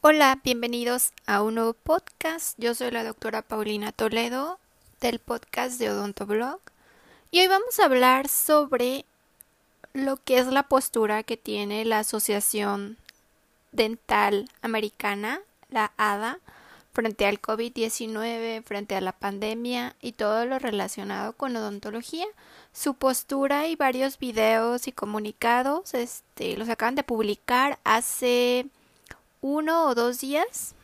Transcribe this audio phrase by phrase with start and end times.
[0.00, 2.56] Hola, bienvenidos a un nuevo podcast.
[2.56, 4.60] Yo soy la doctora Paulina Toledo
[5.00, 6.60] del podcast de Odontoblog
[7.32, 9.06] y hoy vamos a hablar sobre
[9.94, 12.96] lo que es la postura que tiene la Asociación
[13.72, 16.38] Dental Americana, la ADA,
[16.92, 22.26] frente al COVID-19, frente a la pandemia y todo lo relacionado con odontología.
[22.72, 28.68] Su postura y varios videos y comunicados este, los acaban de publicar hace
[29.40, 30.74] uno o dos días.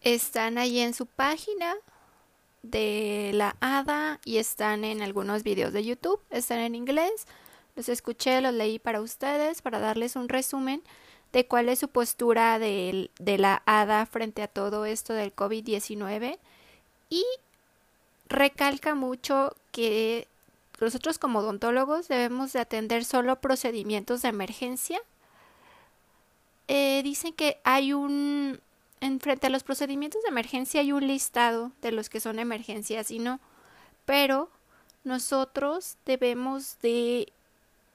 [0.00, 1.74] Están ahí en su página
[2.62, 6.20] de la ADA y están en algunos videos de YouTube.
[6.30, 7.26] Están en inglés.
[7.76, 10.82] Los escuché, los leí para ustedes para darles un resumen
[11.32, 16.38] de cuál es su postura de, la ADA frente a todo esto del COVID-19
[17.08, 17.24] y
[18.28, 20.28] recalca mucho que
[20.80, 25.00] nosotros como odontólogos debemos de atender solo procedimientos de emergencia
[26.74, 28.58] eh, dicen que hay un,
[29.02, 33.10] en frente a los procedimientos de emergencia hay un listado de los que son emergencias
[33.10, 33.40] y no,
[34.06, 34.48] pero
[35.04, 37.30] nosotros debemos de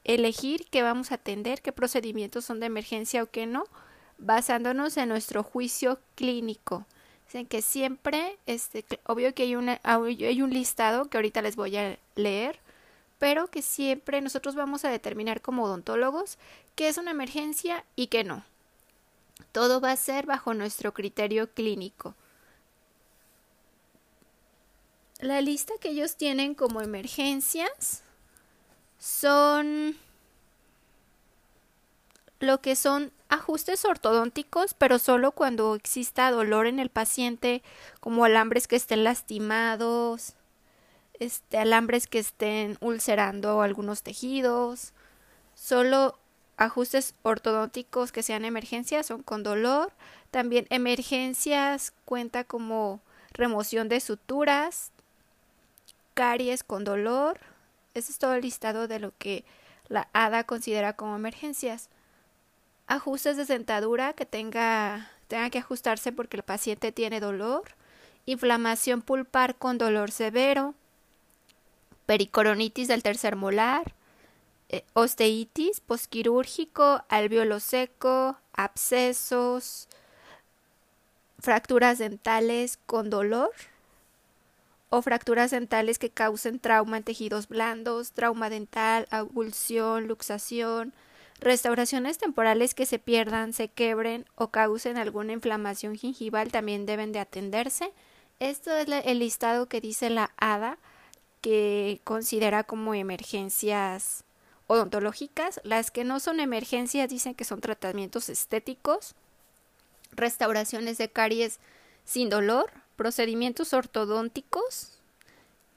[0.03, 3.63] elegir qué vamos a atender, qué procedimientos son de emergencia o qué no,
[4.19, 6.85] basándonos en nuestro juicio clínico.
[7.25, 11.77] Dicen que siempre, este, obvio que hay, una, hay un listado que ahorita les voy
[11.77, 12.59] a leer,
[13.17, 16.37] pero que siempre nosotros vamos a determinar como odontólogos
[16.75, 18.45] qué es una emergencia y qué no.
[19.51, 22.15] Todo va a ser bajo nuestro criterio clínico.
[25.19, 28.03] La lista que ellos tienen como emergencias
[28.99, 29.97] son
[32.39, 37.63] lo que son ajustes ortodónticos, pero solo cuando exista dolor en el paciente,
[37.99, 40.33] como alambres que estén lastimados,
[41.19, 44.93] este, alambres que estén ulcerando algunos tejidos,
[45.55, 46.19] solo
[46.57, 49.93] ajustes ortodónticos que sean emergencias son con dolor.
[50.31, 52.99] También emergencias cuenta como
[53.31, 54.91] remoción de suturas,
[56.15, 57.39] caries con dolor.
[57.93, 59.45] Ese es todo el listado de lo que
[59.87, 61.89] la ADA considera como emergencias.
[62.87, 67.63] Ajustes de sentadura que tenga, tenga que ajustarse porque el paciente tiene dolor.
[68.25, 70.73] Inflamación pulpar con dolor severo.
[72.05, 73.96] Pericoronitis del tercer molar
[74.93, 79.87] osteitis posquirúrgico, alveolo seco, abscesos,
[81.39, 83.51] fracturas dentales con dolor
[84.89, 90.93] o fracturas dentales que causen trauma en tejidos blandos, trauma dental, abulsión, luxación,
[91.39, 97.19] restauraciones temporales que se pierdan, se quebren o causen alguna inflamación gingival también deben de
[97.19, 97.91] atenderse.
[98.39, 100.77] Esto es el listado que dice la ADA
[101.41, 104.23] que considera como emergencias
[104.67, 105.59] odontológicas.
[105.63, 109.15] Las que no son emergencias dicen que son tratamientos estéticos,
[110.11, 111.59] restauraciones de caries
[112.05, 114.93] sin dolor, procedimientos ortodónticos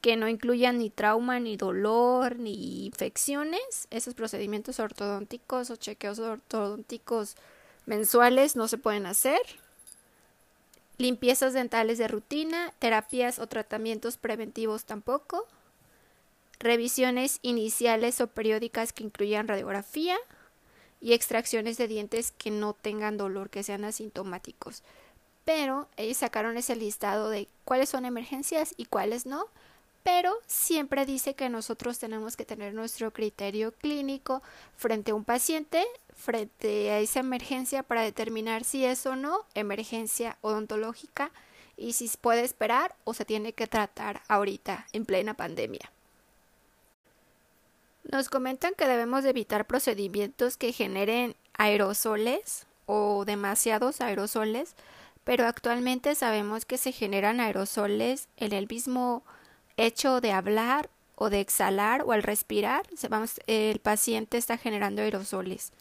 [0.01, 3.87] que no incluyan ni trauma, ni dolor, ni infecciones.
[3.91, 7.37] Esos procedimientos ortodónticos o chequeos ortodónticos
[7.87, 9.41] mensuales no se pueden hacer.
[10.97, 15.47] Limpiezas dentales de rutina, terapias o tratamientos preventivos tampoco
[16.61, 20.17] revisiones iniciales o periódicas que incluyan radiografía
[21.01, 24.83] y extracciones de dientes que no tengan dolor, que sean asintomáticos.
[25.47, 29.47] Pero ellos sacaron ese listado de cuáles son emergencias y cuáles no,
[30.03, 34.43] pero siempre dice que nosotros tenemos que tener nuestro criterio clínico
[34.77, 35.85] frente a un paciente,
[36.15, 41.33] frente a esa emergencia para determinar si es o no emergencia odontológica
[41.77, 45.91] y si puede esperar o se tiene que tratar ahorita en plena pandemia.
[48.11, 54.75] Nos comentan que debemos evitar procedimientos que generen aerosoles o demasiados aerosoles,
[55.23, 59.23] pero actualmente sabemos que se generan aerosoles en el mismo
[59.77, 62.85] hecho de hablar o de exhalar o al respirar,
[63.47, 65.73] el paciente está generando aerosoles.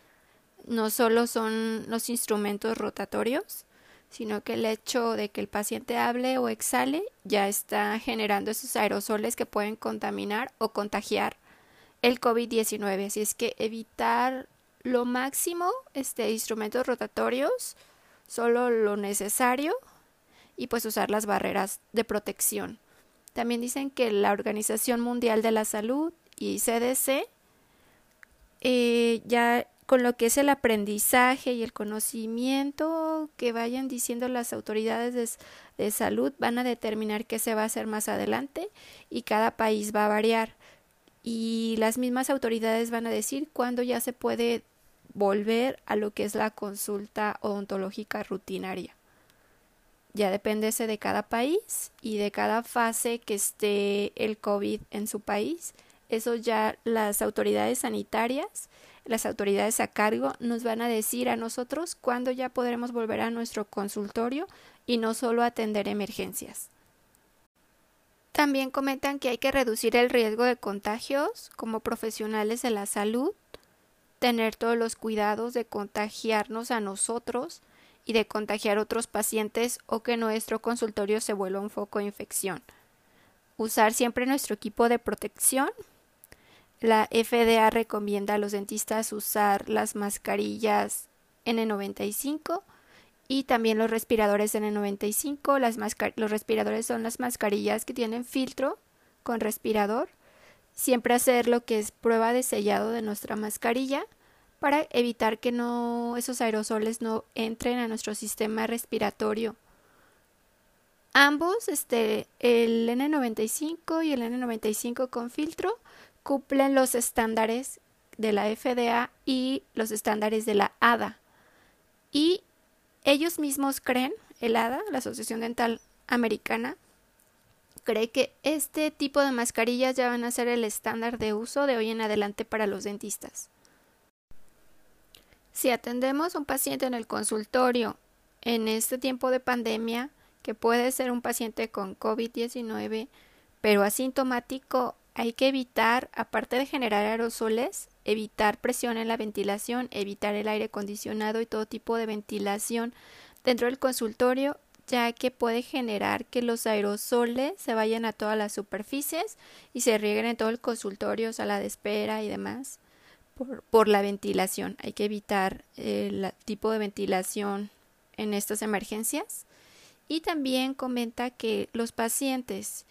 [0.67, 3.65] No solo son los instrumentos rotatorios,
[4.11, 8.75] sino que el hecho de que el paciente hable o exhale ya está generando esos
[8.75, 11.38] aerosoles que pueden contaminar o contagiar
[12.01, 13.07] el COVID-19.
[13.07, 14.47] Así es que evitar
[14.83, 17.75] lo máximo este, instrumentos rotatorios,
[18.27, 19.75] solo lo necesario
[20.55, 22.79] y pues usar las barreras de protección.
[23.33, 27.27] También dicen que la Organización Mundial de la Salud y CDC
[28.61, 34.53] eh, ya con lo que es el aprendizaje y el conocimiento que vayan diciendo las
[34.53, 35.39] autoridades
[35.77, 38.69] de salud van a determinar qué se va a hacer más adelante
[39.09, 40.55] y cada país va a variar
[41.23, 44.63] y las mismas autoridades van a decir cuándo ya se puede
[45.13, 48.95] volver a lo que es la consulta odontológica rutinaria.
[50.13, 55.19] Ya depende de cada país y de cada fase que esté el COVID en su
[55.19, 55.73] país.
[56.09, 58.69] Eso ya las autoridades sanitarias,
[59.05, 63.29] las autoridades a cargo nos van a decir a nosotros cuándo ya podremos volver a
[63.29, 64.47] nuestro consultorio
[64.87, 66.69] y no solo atender emergencias.
[68.39, 73.33] También comentan que hay que reducir el riesgo de contagios como profesionales de la salud,
[74.19, 77.61] tener todos los cuidados de contagiarnos a nosotros
[78.05, 82.61] y de contagiar otros pacientes o que nuestro consultorio se vuelva un foco de infección.
[83.57, 85.69] Usar siempre nuestro equipo de protección.
[86.79, 91.09] La FDA recomienda a los dentistas usar las mascarillas
[91.45, 92.61] N95
[93.31, 95.59] y también los respiradores N95.
[95.59, 95.77] Las
[96.17, 98.79] los respiradores son las mascarillas que tienen filtro
[99.21, 100.09] con respirador.
[100.73, 104.03] Siempre hacer lo que es prueba de sellado de nuestra mascarilla
[104.59, 105.49] para evitar que
[106.17, 109.55] esos aerosoles no entren a nuestro sistema respiratorio.
[111.13, 115.77] Ambos, este, el N95 y el N95 con filtro,
[116.23, 117.79] cumplen los estándares
[118.17, 121.19] de la FDA y los estándares de la ADA.
[122.11, 122.41] Y
[123.03, 126.77] ellos mismos creen, el ADA, la Asociación Dental Americana,
[127.83, 131.77] cree que este tipo de mascarillas ya van a ser el estándar de uso de
[131.77, 133.49] hoy en adelante para los dentistas.
[135.53, 137.97] Si atendemos a un paciente en el consultorio
[138.41, 140.09] en este tiempo de pandemia,
[140.41, 143.07] que puede ser un paciente con COVID-19,
[143.61, 150.35] pero asintomático, hay que evitar, aparte de generar aerosoles, evitar presión en la ventilación, evitar
[150.35, 152.93] el aire acondicionado y todo tipo de ventilación
[153.43, 154.57] dentro del consultorio,
[154.87, 159.37] ya que puede generar que los aerosoles se vayan a todas las superficies
[159.73, 162.79] y se rieguen en todo el consultorio, sala de espera y demás,
[163.35, 164.75] por, por la ventilación.
[164.81, 167.69] Hay que evitar el tipo de ventilación
[168.17, 169.45] en estas emergencias.
[170.07, 172.85] Y también comenta que los pacientes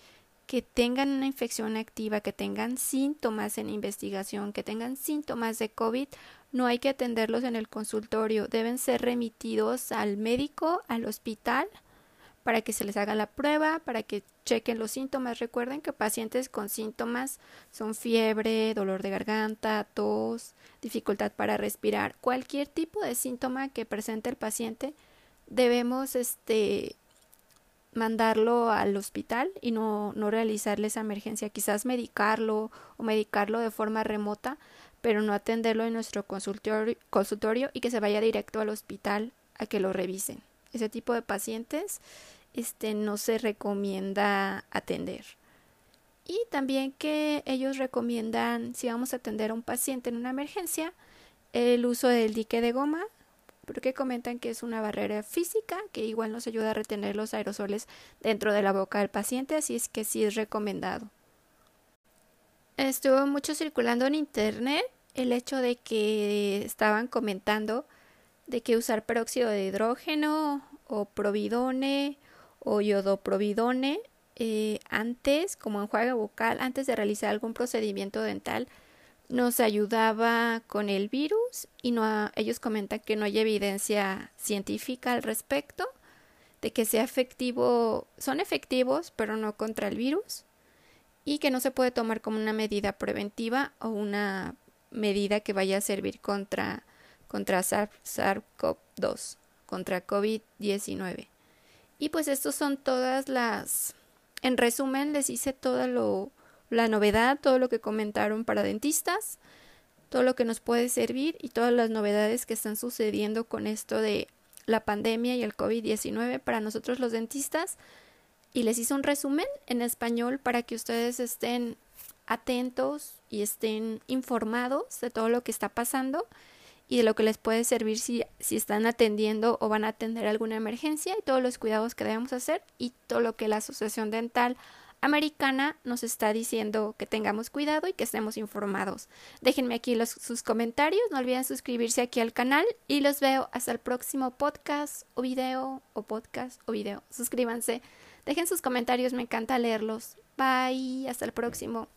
[0.48, 6.08] que tengan una infección activa, que tengan síntomas en investigación, que tengan síntomas de COVID,
[6.52, 11.68] no hay que atenderlos en el consultorio, deben ser remitidos al médico, al hospital,
[12.44, 15.38] para que se les haga la prueba, para que chequen los síntomas.
[15.38, 17.40] Recuerden que pacientes con síntomas
[17.70, 24.30] son fiebre, dolor de garganta, tos, dificultad para respirar, cualquier tipo de síntoma que presente
[24.30, 24.94] el paciente,
[25.46, 26.96] debemos este
[27.98, 34.04] mandarlo al hospital y no, no realizarle esa emergencia, quizás medicarlo o medicarlo de forma
[34.04, 34.56] remota,
[35.00, 39.66] pero no atenderlo en nuestro consultorio, consultorio y que se vaya directo al hospital a
[39.66, 40.40] que lo revisen.
[40.72, 42.00] Ese tipo de pacientes
[42.54, 45.24] este, no se recomienda atender.
[46.26, 50.92] Y también que ellos recomiendan, si vamos a atender a un paciente en una emergencia,
[51.52, 53.02] el uso del dique de goma
[53.68, 57.86] porque comentan que es una barrera física que igual nos ayuda a retener los aerosoles
[58.20, 61.10] dentro de la boca del paciente, así es que sí es recomendado.
[62.78, 64.82] Estuvo mucho circulando en internet
[65.14, 67.86] el hecho de que estaban comentando
[68.46, 72.16] de que usar peróxido de hidrógeno o providone
[72.60, 74.00] o yodoprovidone
[74.36, 78.66] eh, antes, como enjuague bucal, antes de realizar algún procedimiento dental,
[79.28, 85.22] nos ayudaba con el virus y no, ellos comentan que no hay evidencia científica al
[85.22, 85.86] respecto
[86.62, 90.44] de que sea efectivo, son efectivos pero no contra el virus
[91.24, 94.56] y que no se puede tomar como una medida preventiva o una
[94.90, 96.84] medida que vaya a servir contra,
[97.26, 101.28] contra SARS-CoV-2, contra COVID-19.
[101.98, 103.94] Y pues estos son todas las,
[104.40, 106.30] en resumen les hice todo lo
[106.70, 109.38] la novedad, todo lo que comentaron para dentistas,
[110.08, 114.00] todo lo que nos puede servir y todas las novedades que están sucediendo con esto
[114.00, 114.28] de
[114.66, 117.76] la pandemia y el COVID-19 para nosotros los dentistas.
[118.52, 121.76] Y les hice un resumen en español para que ustedes estén
[122.26, 126.26] atentos y estén informados de todo lo que está pasando
[126.88, 130.26] y de lo que les puede servir si, si están atendiendo o van a atender
[130.26, 134.10] alguna emergencia y todos los cuidados que debemos hacer y todo lo que la Asociación
[134.10, 134.56] Dental
[135.00, 139.08] americana nos está diciendo que tengamos cuidado y que estemos informados.
[139.40, 143.72] Déjenme aquí los, sus comentarios, no olviden suscribirse aquí al canal y los veo hasta
[143.72, 147.02] el próximo podcast o video o podcast o video.
[147.10, 147.82] Suscríbanse,
[148.26, 150.16] dejen sus comentarios, me encanta leerlos.
[150.36, 151.88] Bye, hasta el próximo.